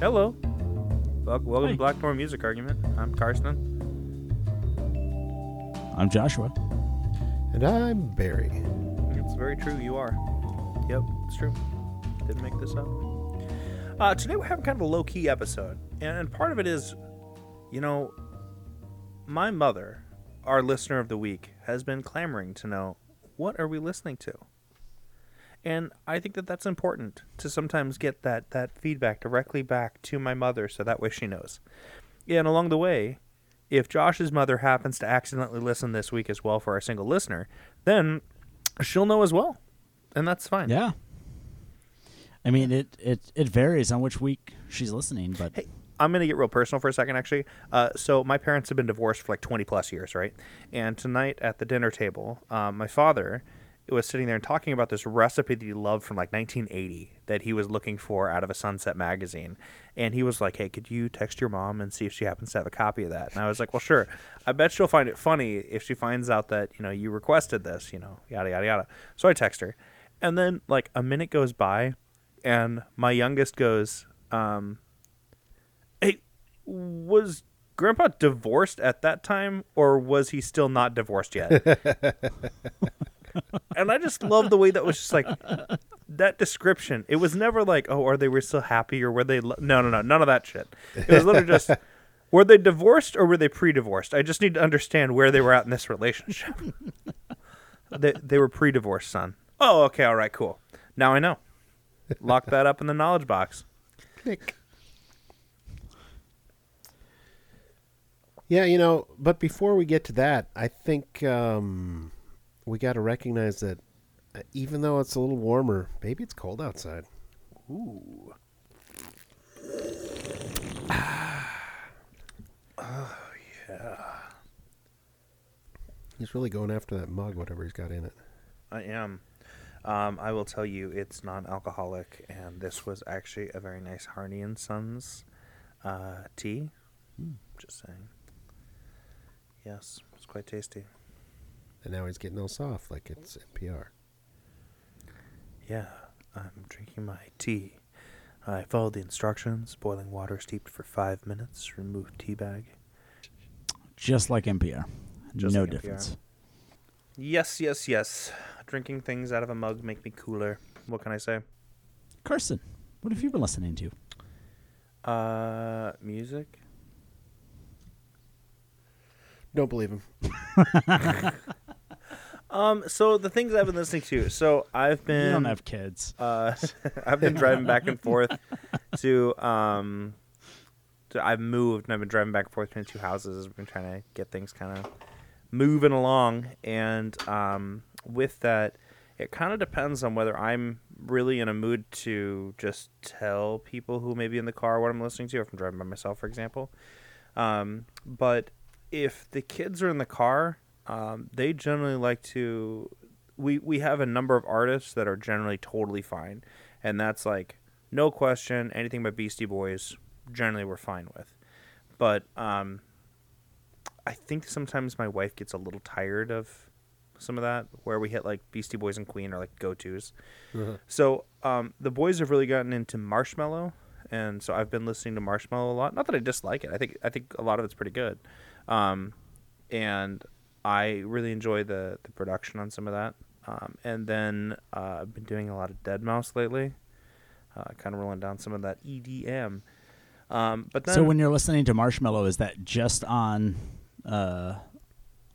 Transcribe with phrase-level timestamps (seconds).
[0.00, 0.34] Hello.
[1.26, 1.70] Welcome Hi.
[1.72, 2.82] to Black Door Music Argument.
[2.96, 3.54] I'm Karsten.
[5.94, 6.50] I'm Joshua.
[7.52, 8.50] And I'm Barry.
[9.10, 9.76] It's very true.
[9.76, 10.16] You are.
[10.88, 11.52] Yep, it's true.
[12.26, 12.88] Didn't make this up.
[14.00, 16.66] Uh, today we're having kind of a low key episode, and, and part of it
[16.66, 16.94] is,
[17.70, 18.10] you know,
[19.26, 20.02] my mother,
[20.44, 22.96] our listener of the week, has been clamoring to know
[23.36, 24.32] what are we listening to,
[25.64, 30.18] and I think that that's important to sometimes get that that feedback directly back to
[30.18, 31.60] my mother, so that way she knows.
[32.26, 33.18] Yeah, And along the way,
[33.70, 37.48] if Josh's mother happens to accidentally listen this week as well for our single listener,
[37.84, 38.20] then
[38.80, 39.58] she'll know as well,
[40.14, 40.68] and that's fine.
[40.68, 40.92] Yeah.
[42.44, 45.66] I mean, it, it, it varies on which week she's listening, but Hey,
[45.98, 47.44] I'm gonna get real personal for a second, actually.
[47.70, 50.32] Uh, so my parents have been divorced for like 20 plus years, right?
[50.72, 53.44] And tonight at the dinner table, um, my father
[53.94, 57.42] was sitting there and talking about this recipe that he loved from like 1980 that
[57.42, 59.56] he was looking for out of a Sunset magazine.
[59.96, 62.52] And he was like, "Hey, could you text your mom and see if she happens
[62.52, 64.08] to have a copy of that?" And I was like, "Well, sure.
[64.46, 67.64] I bet she'll find it funny if she finds out that you know you requested
[67.64, 69.76] this, you know, yada yada yada." So I text her,
[70.22, 71.94] and then like a minute goes by,
[72.44, 74.78] and my youngest goes, um,
[76.00, 76.20] Hey,
[76.64, 77.42] was
[77.76, 81.50] Grandpa divorced at that time, or was he still not divorced yet?
[83.76, 85.26] and I just love the way that was just like
[86.08, 87.04] that description.
[87.08, 89.40] It was never like, oh, are they were still happy, or were they?
[89.40, 89.56] Lo-?
[89.58, 90.68] No, no, no, none of that shit.
[90.94, 91.70] It was literally just,
[92.30, 94.14] were they divorced or were they pre-divorced?
[94.14, 96.54] I just need to understand where they were at in this relationship.
[97.90, 99.36] they they were pre-divorced, son.
[99.60, 100.58] Oh, okay, all right, cool.
[100.96, 101.38] Now I know.
[102.20, 103.64] Lock that up in the knowledge box.
[104.16, 104.56] Click.
[108.48, 112.10] Yeah, you know, but before we get to that, I think um,
[112.64, 113.78] we got to recognize that
[114.34, 117.04] uh, even though it's a little warmer, maybe it's cold outside.
[117.70, 118.32] Ooh.
[122.78, 123.16] Oh,
[123.68, 123.96] yeah.
[126.18, 128.12] He's really going after that mug, whatever he's got in it.
[128.70, 129.20] I am.
[129.86, 134.42] Um, I will tell you, it's non-alcoholic, and this was actually a very nice Harney
[134.42, 135.24] and Sons
[135.82, 136.68] uh, tea.
[137.56, 138.08] Just saying.
[139.64, 140.84] Yes, it's quite tasty.
[141.84, 143.86] And now he's getting all soft like it's NPR.
[145.68, 145.86] Yeah,
[146.36, 147.74] I'm drinking my tea.
[148.46, 151.78] I followed the instructions: boiling water steeped for five minutes.
[151.78, 152.64] Remove tea bag.
[153.96, 154.84] just like NPR.
[155.36, 155.72] Just no like NPR.
[155.72, 156.16] difference.
[157.16, 158.32] Yes, yes, yes.
[158.66, 160.58] Drinking things out of a mug make me cooler.
[160.86, 161.40] What can I say?
[162.24, 162.60] Karsten,
[163.00, 163.90] what have you been listening to?
[165.10, 166.58] Uh, music.
[169.54, 170.02] Don't believe him.
[172.50, 174.28] Um, so the things I've been listening to.
[174.28, 175.26] So I've been.
[175.26, 176.14] you don't have kids.
[176.18, 176.54] Uh,
[177.06, 178.36] I've been driving back and forth
[178.98, 180.14] to um,
[181.10, 183.46] to, I've moved and I've been driving back and forth between two houses.
[183.46, 184.90] I've been trying to get things kind of
[185.50, 188.76] moving along, and um, with that,
[189.18, 194.00] it kind of depends on whether I'm really in a mood to just tell people
[194.00, 196.18] who may be in the car what I'm listening to, if I'm driving by myself,
[196.18, 196.70] for example.
[197.36, 198.50] Um, but
[198.90, 200.58] if the kids are in the car,
[200.90, 202.90] um, they generally like to.
[203.36, 206.42] We we have a number of artists that are generally totally fine,
[206.82, 207.58] and that's like
[207.92, 209.96] no question anything but Beastie Boys.
[210.32, 211.36] Generally, we're fine with,
[211.96, 212.80] but um,
[214.06, 216.68] I think sometimes my wife gets a little tired of
[217.18, 220.12] some of that, where we hit like Beastie Boys and Queen are like go tos.
[220.88, 223.72] So um, the boys have really gotten into Marshmello,
[224.10, 225.94] and so I've been listening to Marshmello a lot.
[225.94, 226.70] Not that I dislike it.
[226.72, 228.18] I think I think a lot of it's pretty good,
[228.66, 229.12] um,
[229.70, 230.24] and
[230.64, 233.14] I really enjoy the the production on some of that.
[233.46, 236.74] Um, and then uh, I've been doing a lot of Dead Mouse lately,
[237.56, 239.62] uh, kind of rolling down some of that EDM.
[240.28, 243.56] Um, but then so when you're listening to Marshmello, is that just on
[244.04, 244.56] uh,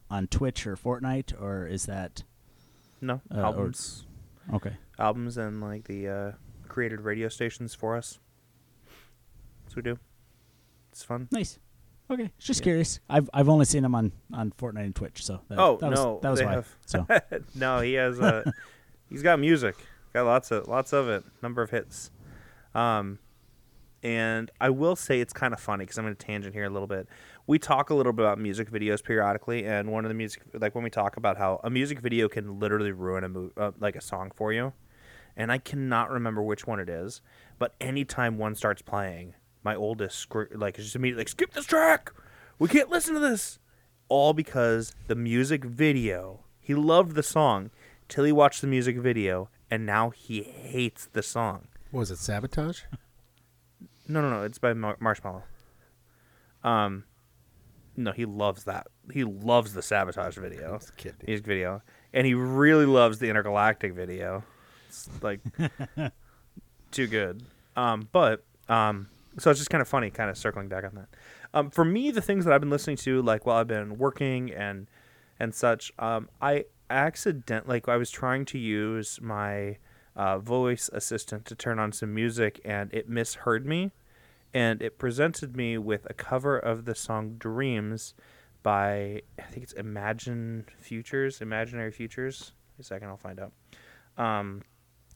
[0.10, 2.24] on Twitch or Fortnite, or is that
[3.02, 4.06] no uh, or- albums,
[4.54, 4.78] okay?
[4.98, 6.32] albums, and like the uh,
[6.68, 8.20] created radio stations for us.
[9.66, 10.00] What we do.
[10.92, 11.28] It's fun.
[11.32, 11.60] Nice.
[12.10, 12.64] Okay, just Yeah.
[12.64, 13.00] curious.
[13.10, 16.00] I've I've only seen him on on Fortnite and Twitch, so that, Oh, that was,
[16.00, 16.52] no, that was why.
[16.54, 17.08] have- So
[17.56, 18.44] no, he has uh
[19.10, 19.76] he's got music.
[20.14, 21.24] Got lots of lots of it.
[21.42, 22.12] Number of hits.
[22.74, 23.20] Um
[24.04, 26.70] and I will say it's kind of funny because I'm going to tangent here a
[26.70, 27.08] little bit.
[27.48, 30.76] We talk a little bit about music videos periodically, and one of the music, like
[30.76, 33.96] when we talk about how a music video can literally ruin a mo- uh, like
[33.96, 34.74] a song for you,
[35.36, 37.22] and I cannot remember which one it is,
[37.58, 39.34] but anytime one starts playing,
[39.66, 42.14] my oldest like is just immediately like skip this track,
[42.60, 43.60] we can't listen to this,
[44.08, 46.42] all because the music video.
[46.60, 47.72] He loved the song
[48.08, 51.68] till he watched the music video, and now he hates the song.
[51.92, 52.82] What was it sabotage?
[54.08, 54.44] No, no, no.
[54.44, 55.44] It's by Mar- Marshmello.
[56.64, 57.06] Um,
[57.98, 58.88] no, he loves that.
[59.12, 61.18] He loves the sabotage video, kidding.
[61.28, 61.82] music video,
[62.14, 64.44] and he really loves the intergalactic video.
[64.88, 65.40] It's like
[66.92, 67.44] too good.
[67.76, 71.08] Um, but um, so it's just kind of funny, kind of circling back on that.
[71.54, 74.52] Um, for me, the things that I've been listening to, like while I've been working
[74.52, 74.88] and
[75.40, 79.78] and such, um, I accident like I was trying to use my
[80.16, 83.92] uh, voice assistant to turn on some music, and it misheard me,
[84.54, 88.14] and it presented me with a cover of the song "Dreams"
[88.64, 92.54] by I think it's Imagine Futures, Imaginary Futures.
[92.78, 93.52] Wait a second, I'll find out.
[94.18, 94.62] Um,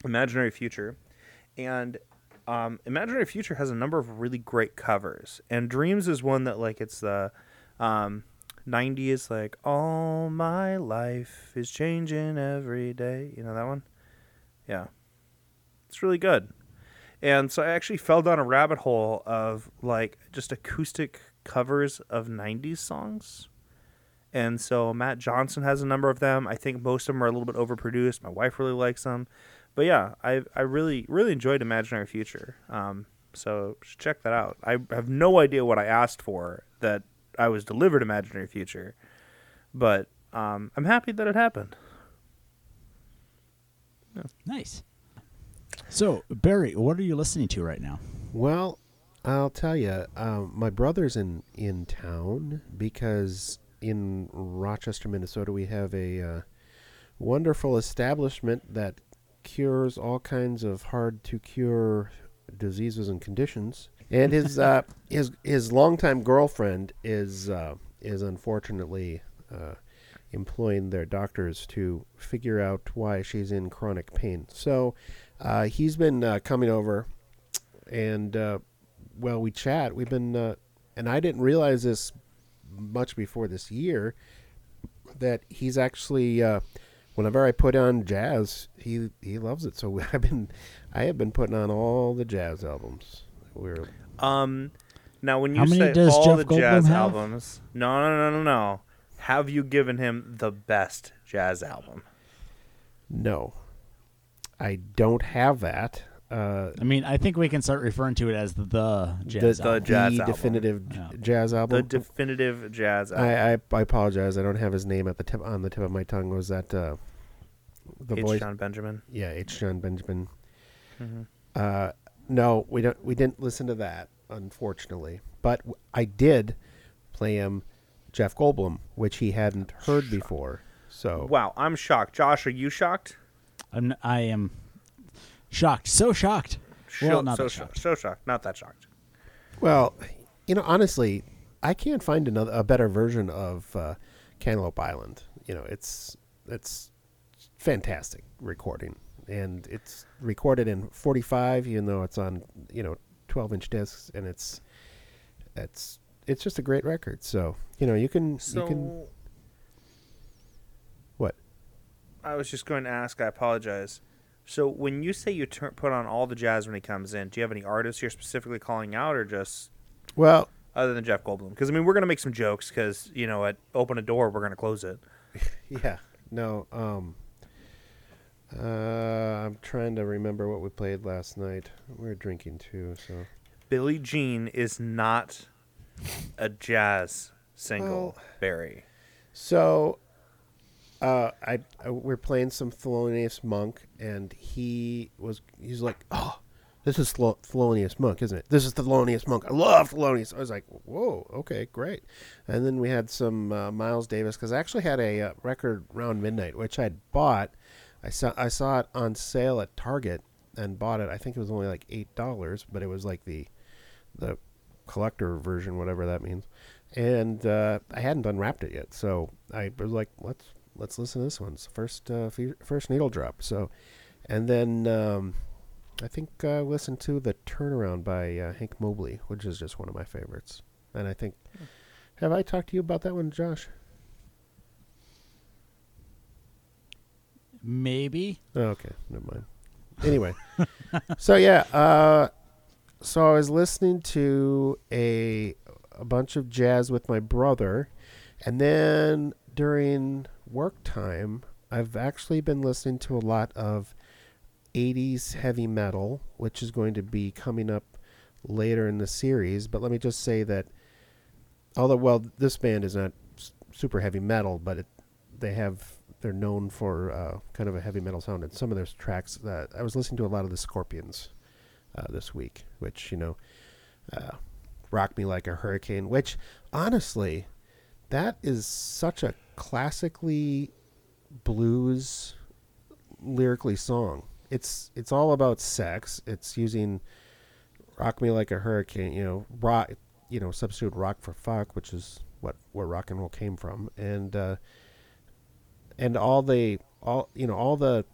[0.03, 0.97] Imaginary Future,
[1.57, 1.97] and
[2.49, 6.57] um, Imaginary Future has a number of really great covers, and Dreams is one that
[6.57, 7.31] like it's the
[7.79, 8.23] um,
[8.67, 13.31] 90s like all my life is changing every day.
[13.37, 13.83] You know that one?
[14.67, 14.87] Yeah,
[15.87, 16.49] it's really good.
[17.21, 22.27] And so I actually fell down a rabbit hole of like just acoustic covers of
[22.27, 23.47] 90s songs.
[24.33, 26.47] And so Matt Johnson has a number of them.
[26.47, 28.23] I think most of them are a little bit overproduced.
[28.23, 29.27] My wife really likes them
[29.75, 32.55] but yeah, I I really really enjoyed Imaginary Future.
[32.69, 34.57] Um, so check that out.
[34.63, 37.03] I have no idea what I asked for that
[37.37, 38.95] I was delivered Imaginary Future,
[39.73, 41.75] but um, I'm happy that it happened.
[44.45, 44.83] Nice.
[45.87, 47.99] So Barry, what are you listening to right now?
[48.33, 48.79] Well,
[49.23, 55.93] I'll tell you, um, my brother's in in town because in Rochester, Minnesota, we have
[55.93, 56.41] a uh,
[57.17, 58.95] wonderful establishment that
[59.43, 62.11] cures all kinds of hard to cure
[62.57, 63.89] diseases and conditions.
[64.11, 69.21] And his uh, his his longtime girlfriend is uh, is unfortunately
[69.53, 69.75] uh,
[70.31, 74.45] employing their doctors to figure out why she's in chronic pain.
[74.49, 74.95] So
[75.39, 77.07] uh, he's been uh, coming over,
[77.91, 78.59] and uh,
[79.17, 79.95] well, we chat.
[79.95, 80.55] We've been, uh,
[80.95, 82.11] and I didn't realize this
[82.71, 84.15] much before this year
[85.19, 86.43] that he's actually.
[87.15, 89.75] Whenever I put on jazz, he he loves it.
[89.77, 90.49] So I've been,
[90.93, 93.23] I have been putting on all the jazz albums.
[93.53, 93.89] We're
[94.19, 94.71] Um,
[95.21, 96.95] now when you How many say all Jeff the Goldblum jazz have?
[97.15, 98.81] albums, no, no, no, no, no.
[99.23, 102.03] Have you given him the best jazz album?
[103.09, 103.53] no,
[104.59, 106.03] I don't have that.
[106.31, 109.57] Uh, I mean, I think we can start referring to it as the, the jazz
[109.57, 109.83] The- the album.
[109.85, 110.33] jazz the album.
[110.35, 111.09] definitive Yeah.
[111.21, 111.77] jazz album.
[111.77, 113.25] The definitive jazz album.
[113.27, 114.37] I, I I apologize.
[114.37, 116.29] I don't have his name at the tip on the tip of my tongue.
[116.29, 116.97] Was that uh,
[117.99, 118.21] the H.
[118.21, 118.39] voice?
[118.41, 119.01] Jon Benjamin.
[119.11, 119.59] Yeah, H.
[119.59, 120.27] Jon Benjamin.
[120.99, 121.21] hmm
[121.55, 121.93] Uh,
[122.27, 123.03] no, we don't.
[123.03, 125.21] We didn't listen to that, unfortunately.
[125.41, 126.55] But w- I did
[127.11, 127.63] play him
[128.11, 130.61] Jeff Goldblum, which he hadn't heard before.
[130.89, 132.13] So Wow, I'm shocked.
[132.13, 133.17] Josh, are you shocked?
[133.73, 134.51] I'm, I am
[135.49, 135.87] shocked.
[135.87, 136.57] So shocked.
[137.01, 137.67] Well, Sho- not so that shocked.
[137.75, 137.79] shocked.
[137.79, 138.27] So shocked.
[138.27, 138.87] Not that shocked.
[139.61, 139.93] well,
[140.47, 141.23] you know, honestly,
[141.61, 143.95] I can't find another a better version of uh,
[144.39, 145.23] Cantaloupe Island.
[145.45, 146.15] You know, it's
[146.47, 146.91] it's
[147.57, 148.95] fantastic recording,
[149.27, 152.43] and it's recorded in 45, even though it's on
[152.73, 152.95] you know
[153.27, 154.61] 12 inch discs, and it's
[155.55, 157.23] it's it's just a great record.
[157.23, 159.03] So you know, you can So you can
[161.17, 161.35] what
[162.23, 163.21] I was just going to ask.
[163.21, 164.01] I apologize.
[164.49, 167.29] So when you say you turn, put on all the jazz when he comes in,
[167.29, 169.69] do you have any artists you're specifically calling out, or just
[170.15, 171.49] well other than Jeff Goldblum?
[171.49, 172.69] Because I mean, we're gonna make some jokes.
[172.69, 174.99] Because you know, at open a door, we're gonna close it.
[175.69, 175.97] yeah
[176.31, 177.13] no um
[178.59, 178.63] uh
[179.45, 183.13] i'm trying to remember what we played last night we were drinking too so
[183.69, 185.45] Billie Jean is not
[186.39, 188.15] a jazz single.
[188.15, 188.85] Well- Barry.
[189.31, 189.99] so
[191.01, 196.39] uh I, I we're playing some Thelonious Monk and he was he's like oh
[196.85, 198.45] this is Thel- Thelonious Monk isn't it?
[198.49, 199.45] This is Thelonious Monk.
[199.45, 200.33] I love Thelonious.
[200.33, 202.03] I was like whoa okay great.
[202.47, 205.85] And then we had some uh, Miles Davis because I actually had a uh, record
[205.93, 207.51] round midnight which I'd bought.
[208.03, 210.21] I saw I saw it on sale at Target
[210.57, 211.09] and bought it.
[211.09, 213.47] I think it was only like eight dollars but it was like the
[214.17, 214.37] the
[214.87, 216.45] collector version whatever that means.
[216.95, 220.45] And uh, I hadn't unwrapped it yet so I was like let's
[220.75, 221.53] let's listen to this one.
[221.53, 223.41] It's the first uh, fe- first needle drop.
[223.41, 223.69] So
[224.25, 225.33] and then um,
[226.01, 229.89] I think uh, listened to the turnaround by uh, Hank Mobley which is just one
[229.89, 230.61] of my favorites.
[230.93, 231.35] And I think
[232.15, 233.67] have I talked to you about that one Josh?
[237.61, 238.39] Maybe.
[238.55, 239.45] Oh, okay, never mind.
[240.05, 240.33] Anyway,
[241.17, 242.29] so yeah, uh,
[243.01, 245.55] so I was listening to a
[245.91, 247.89] a bunch of jazz with my brother,
[248.45, 253.95] and then during work time, I've actually been listening to a lot of
[254.73, 257.97] '80s heavy metal, which is going to be coming up
[258.43, 259.67] later in the series.
[259.67, 260.67] But let me just say that,
[261.77, 263.13] although well, this band is not
[263.71, 264.85] super heavy metal, but it,
[265.37, 268.43] they have they're known for uh, kind of a heavy metal sound.
[268.43, 271.29] And some of their tracks that I was listening to a lot of the Scorpions
[271.97, 273.37] uh, this week, which you know,
[274.15, 274.31] uh,
[274.91, 276.09] rock me like a hurricane.
[276.09, 276.37] Which
[276.73, 277.47] honestly,
[278.09, 280.71] that is such a classically
[281.43, 282.35] blues
[283.21, 284.23] lyrically song.
[284.49, 286.21] It's it's all about sex.
[286.25, 287.01] It's using
[287.97, 289.91] rock me like a hurricane, you know, rock,
[290.29, 293.89] you know, substitute rock for fuck, which is what where rock and roll came from,
[293.97, 294.55] and uh,
[295.97, 298.05] and all the all you know all the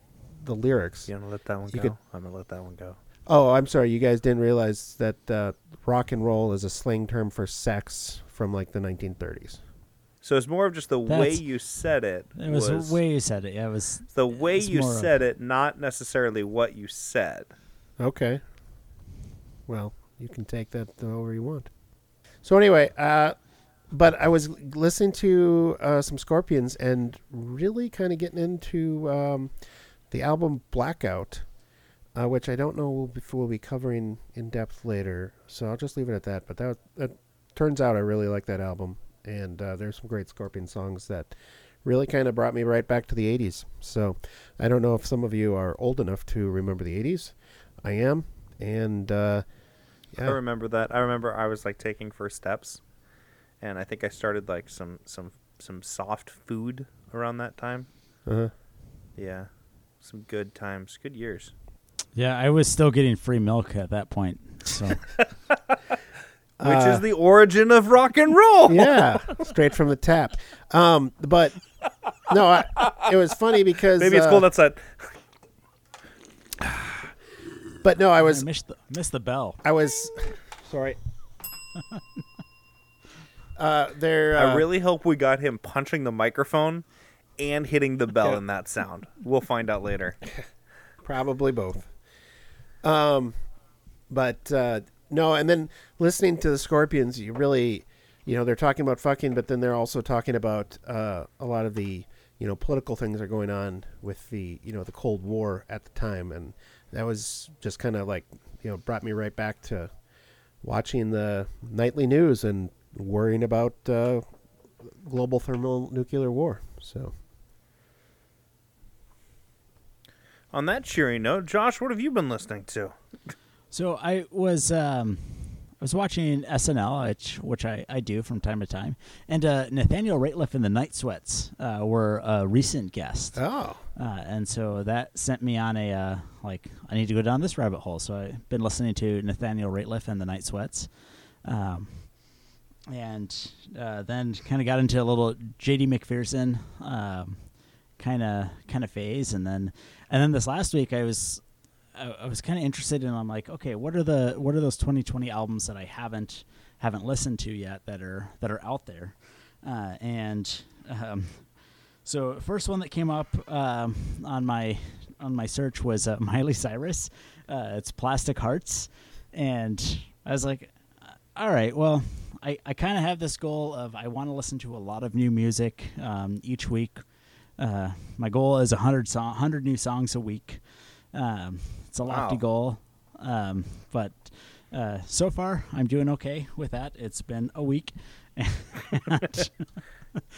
[0.43, 1.07] the lyrics.
[1.07, 1.81] You gonna let that one go?
[1.81, 2.95] could- I'm gonna let that one go.
[3.27, 5.53] Oh, I'm sorry, you guys didn't realize that uh,
[5.87, 9.59] rock and roll is a slang term for sex from like the 1930s.
[10.25, 12.25] So it's more of just the way you said it.
[12.35, 13.53] It was, the way you said it.
[13.53, 14.01] Yeah, it was.
[14.15, 17.45] the way it's you more of- said it, not necessarily what you said.
[18.01, 18.41] Okay.
[19.67, 21.69] Well, you can take that however you want.
[22.41, 23.35] So anyway, uh,
[23.91, 29.51] but I was listening to uh, some Scorpions and really kind of getting into um,
[30.09, 31.43] the album Blackout,
[32.19, 35.33] uh, which I don't know if we'll be covering in depth later.
[35.45, 36.47] So I'll just leave it at that.
[36.47, 37.11] But that that
[37.53, 41.35] turns out I really like that album, and uh, there's some great Scorpion songs that
[41.83, 43.65] really kind of brought me right back to the 80s.
[43.79, 44.17] So
[44.59, 47.33] I don't know if some of you are old enough to remember the 80s.
[47.83, 48.25] I am,
[48.59, 49.43] and uh,
[50.17, 50.93] I remember that.
[50.93, 52.81] I remember I was like taking first steps,
[53.61, 57.87] and I think I started like some some some soft food around that time.
[58.27, 58.49] uh-huh.
[59.15, 59.45] Yeah,
[59.99, 61.53] some good times, good years.
[62.13, 64.39] Yeah, I was still getting free milk at that point.
[64.65, 64.89] So
[66.65, 68.71] Which Uh, is the origin of rock and roll.
[68.71, 70.33] yeah, straight from the tap.
[70.71, 71.53] Um, but
[72.33, 72.63] no, I,
[73.11, 74.73] it was funny because Maybe it's uh, cold outside.
[77.83, 79.55] But no, I was I missed the, missed the bell.
[79.63, 80.09] I was
[80.71, 80.97] sorry.
[83.57, 84.37] uh, there.
[84.37, 86.83] Uh, I really hope we got him punching the microphone
[87.37, 88.37] and hitting the bell Yeah.
[88.37, 89.05] in that sound.
[89.23, 90.17] We'll find out later.
[91.03, 91.85] Probably both.
[92.83, 93.33] Um,
[94.09, 95.69] but uh, no, and then
[95.99, 97.85] listening to the Scorpions, you really,
[98.25, 101.65] you know, they're talking about fucking, but then they're also talking about uh, a lot
[101.65, 102.05] of the,
[102.39, 105.85] you know, political things are going on with the, you know, the Cold War at
[105.85, 106.53] the time, and
[106.91, 108.25] that was just kind of like,
[108.63, 109.89] you know, brought me right back to
[110.63, 114.21] watching the nightly news and worrying about uh,
[115.07, 116.61] global thermonuclear war.
[116.81, 117.13] So.
[120.51, 122.93] On that cheery note, Josh, what have you been listening to?
[123.75, 125.17] So I was um,
[125.81, 128.95] I was watching SNL, which which I, I do from time to time,
[129.27, 133.75] and uh, Nathaniel Rateliff and the Night Sweats uh, were a recent guest, Oh.
[133.99, 137.41] uh, and so that sent me on a uh, like I need to go down
[137.41, 137.99] this rabbit hole.
[137.99, 140.87] So I've been listening to Nathaniel Rateliff and the Night Sweats,
[141.43, 141.89] um,
[142.89, 143.35] and
[143.77, 145.85] uh, then kind of got into a little J.D.
[145.87, 146.59] McPherson
[147.99, 149.73] kind of kind of phase, and then
[150.09, 151.41] and then this last week I was
[151.97, 153.13] I, I was kind of interested in.
[153.13, 156.43] I'm like, okay, what are the what are those 2020 albums that I haven't
[156.79, 159.15] haven't listened to yet that are that are out there,
[159.65, 161.25] uh, and um,
[162.03, 164.77] so first one that came up um, on my
[165.19, 167.09] on my search was uh, Miley Cyrus.
[167.47, 168.89] Uh, it's Plastic Hearts,
[169.33, 170.69] and I was like,
[171.01, 172.03] uh, all right, well.
[172.43, 175.01] I, I kind of have this goal of I want to listen to a lot
[175.01, 176.99] of new music um, each week.
[177.57, 180.59] Uh, my goal is 100, song, 100 new songs a week.
[181.11, 181.59] Um,
[181.95, 182.39] it's a lofty Wow.
[182.41, 182.77] goal,
[183.19, 184.11] um, but
[184.73, 186.91] uh, so far I'm doing okay with that.
[186.95, 187.93] It's been a week.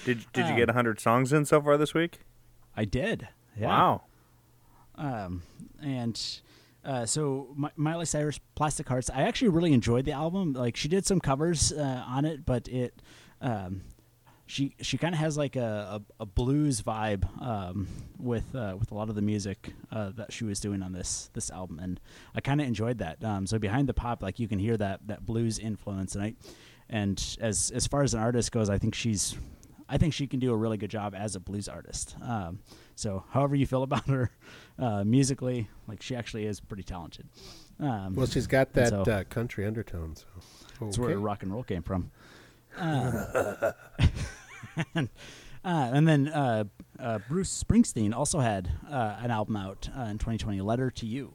[0.06, 2.20] Did Did you Um, get 100 songs in so far this week?
[2.76, 3.28] I did.
[3.60, 3.68] Yeah.
[3.70, 4.02] Wow.
[4.96, 5.42] Um,
[5.82, 6.20] and
[6.86, 9.10] uh, so Mi- Miley Cyrus, Plastic Hearts.
[9.12, 10.54] I actually really enjoyed the album.
[10.54, 13.02] Like she did some covers uh, on it, but it,
[13.42, 13.82] um,
[14.48, 17.88] she she kind of has like a, a, a blues vibe um,
[18.18, 21.30] with uh, with a lot of the music uh, that she was doing on this
[21.34, 22.00] this album, and
[22.34, 23.24] I kind of enjoyed that.
[23.24, 26.34] Um, so behind the pop, like you can hear that that blues influence, and I,
[26.89, 29.38] and as as far as an artist goes, I think she's.
[29.89, 32.18] I think she can do a really good job as a blues artist.
[32.22, 32.60] Um,
[32.96, 34.32] so, however you feel about her
[34.77, 37.25] uh, musically, like she actually is pretty talented.
[37.80, 40.16] Um, Well, she's got that so- uh, country undertone.
[40.18, 40.25] So
[40.82, 42.12] that's where rock and roll came from.
[44.96, 45.10] And,
[45.65, 46.63] uh, and then uh,
[47.00, 51.34] uh, Bruce Springsteen also had uh, an album out uh, in 2020, "Letter to You."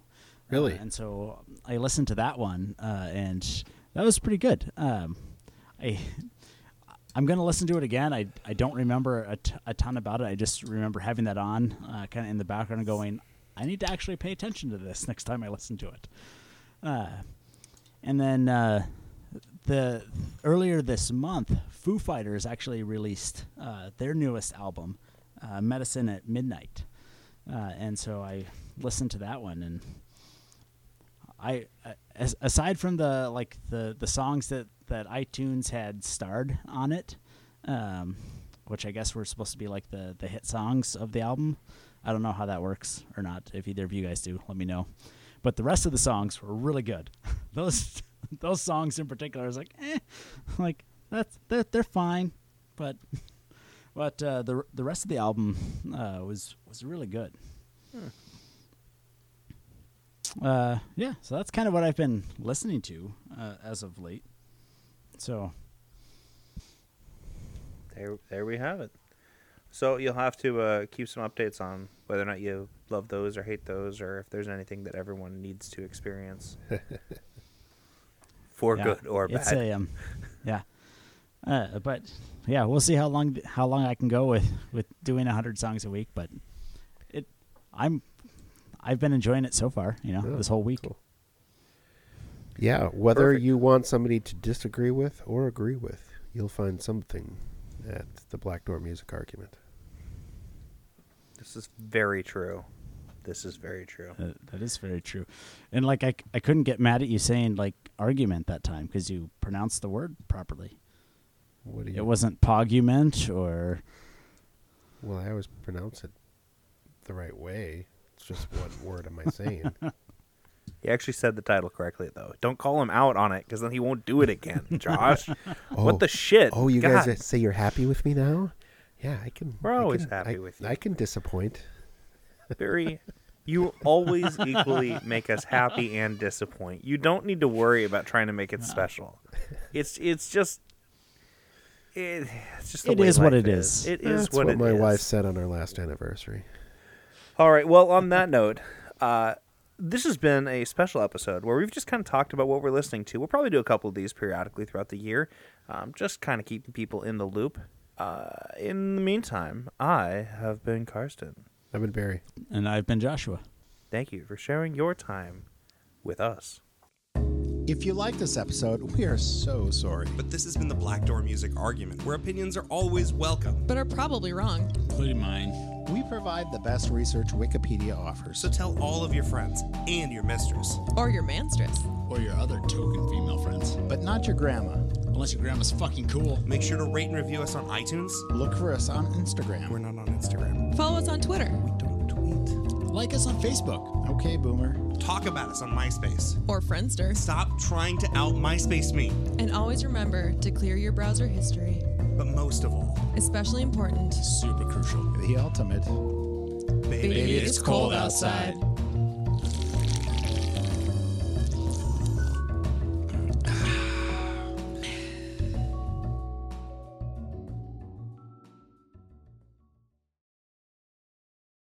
[0.51, 0.75] Really?
[0.75, 4.71] Uh, and so I listened to that one, uh, and that was pretty good.
[4.77, 5.17] Um,
[5.83, 5.99] I
[7.15, 8.13] I'm gonna listen to it again.
[8.13, 10.25] I I don't remember a, t- a ton about it.
[10.25, 13.21] I just remember having that on, uh, kind of in the background, and going,
[13.57, 16.09] I need to actually pay attention to this next time I listen to it.
[16.83, 17.09] Uh,
[18.03, 18.87] And then uh,
[19.65, 20.05] the
[20.45, 24.99] earlier this month, Foo Fighters actually released uh, their newest album,
[25.41, 26.85] uh, "Medicine at Midnight,"
[27.51, 28.47] uh, and so I
[28.79, 29.81] listened to that one, and
[31.39, 36.59] I, uh, as, aside from the like the the songs that that iTunes had starred
[36.69, 37.17] on it,
[37.67, 38.17] um,
[38.67, 41.57] which I guess were supposed to be like the the hit songs of the album.
[42.05, 43.51] I don't know how that works or not.
[43.55, 44.87] If either of you guys do, let me know.
[45.43, 47.11] But the rest of the songs were really good.
[47.55, 48.03] those
[48.41, 49.99] those songs in particular, I was like, eh,
[50.59, 52.33] like that's they're, they're fine,
[52.77, 52.97] but
[53.95, 55.57] but uh, the the rest of the album
[55.95, 57.35] uh, was was really good.
[60.41, 64.25] Uh, yeah, so that's kind of what I've been listening to uh, as of late.
[65.19, 65.53] So
[67.95, 68.91] There, there we have it.
[69.71, 73.37] So you'll have to uh, keep some updates on whether or not you love those
[73.37, 76.57] or hate those, or if there's anything that everyone needs to experience,
[78.63, 79.59] for yeah, good or it's bad.
[79.59, 79.89] a um,
[80.45, 80.61] yeah.
[81.45, 82.03] Uh, but
[82.47, 85.85] yeah, we'll see how long how long I can go with with doing hundred songs
[85.85, 86.07] a week.
[86.15, 86.31] But
[87.11, 87.27] it,
[87.75, 88.03] I'm,
[88.81, 89.97] I've been enjoying it so far.
[90.05, 90.81] You know, Yeah, this whole week.
[90.83, 90.97] cool.
[92.57, 93.45] Yeah, whether Perfect.
[93.45, 97.37] you want somebody to disagree with or agree with, you'll find something
[97.89, 99.57] at the Black Door Music Argument.
[101.39, 102.65] This is very true.
[103.25, 104.13] This is very true.
[104.19, 105.27] Uh, that is very true.
[105.71, 109.11] And like I, I couldn't get mad at you saying like argument that time because
[109.11, 110.79] you pronounced the word properly.
[111.65, 111.99] What do you?
[111.99, 113.81] It wasn't pogument or
[115.03, 116.11] Well, I always pronounce it
[117.05, 117.87] the right way.
[118.17, 119.73] It's just what word am I saying?
[120.81, 122.35] He actually said the title correctly, though.
[122.41, 124.63] Don't call him out on it, because then he won't do it again.
[124.79, 125.29] Josh,
[125.77, 126.51] Oh, what the shit?
[126.53, 127.05] Oh, you God.
[127.07, 128.51] guys say you're happy with me now?
[129.01, 129.59] Yeah, I can.
[129.63, 130.67] We're I always can- happy I- with you.
[130.67, 131.63] I can disappoint.
[132.55, 133.01] Very
[133.45, 138.27] you always equally make us happy and disappoint you don't need to worry about trying
[138.29, 139.19] to make it special
[139.73, 140.61] it's it's just
[141.95, 142.27] it,
[142.59, 143.87] it's just the It way is what life it is.
[143.87, 144.81] it is That's what, what, it my is.
[144.81, 146.45] wife said on our last anniversary.
[147.39, 148.61] all right well on that note
[149.01, 149.35] uh
[149.79, 152.71] this has been a special episode where we've just kind of talked about what we're
[152.71, 153.19] listening to.
[153.19, 155.29] We'll probably do a couple of these periodically throughout the year,
[155.69, 157.59] um, just kind of keeping people in the loop.
[157.99, 158.29] Uh,
[158.61, 161.47] in the meantime, I have been Karsten.
[161.75, 162.21] I've been Barry.
[162.51, 163.41] and I've been Joshua.
[163.91, 165.45] Thank you for sharing your time
[166.03, 166.61] with us.
[167.69, 170.09] If you like this episode, we are so sorry.
[170.17, 173.65] But this has been the Black Door Music Argument, where opinions are always welcome.
[173.67, 174.71] but are probably wrong.
[174.91, 175.53] Including mine.
[175.89, 178.39] We provide the best research Wikipedia offers.
[178.41, 180.77] So tell all of your friends and your mistress.
[180.97, 181.79] Or your manstress.
[182.11, 183.77] Or your other token female friends.
[183.89, 184.77] but not your grandma.
[185.15, 186.43] Unless your grandma's fucking cool.
[186.47, 188.13] Make sure to rate and review us on iTunes.
[188.31, 189.69] Look for us on Instagram.
[189.69, 190.75] We're not on Instagram.
[190.77, 191.51] Follow us on Twitter.
[191.65, 192.49] We Don't tweet.
[192.93, 194.09] Like us on Facebook.
[194.11, 194.77] Okay, Boomer.
[194.99, 196.39] Talk about us on MySpace.
[196.49, 197.17] Or Friendster.
[197.17, 199.09] Stop trying to out MySpace me.
[199.39, 201.83] And always remember to clear your browser history.
[202.17, 204.15] But most of all, Especially important.
[204.15, 205.03] Super crucial.
[205.27, 205.83] The ultimate.
[206.91, 208.55] baby, Baby, it's cold outside.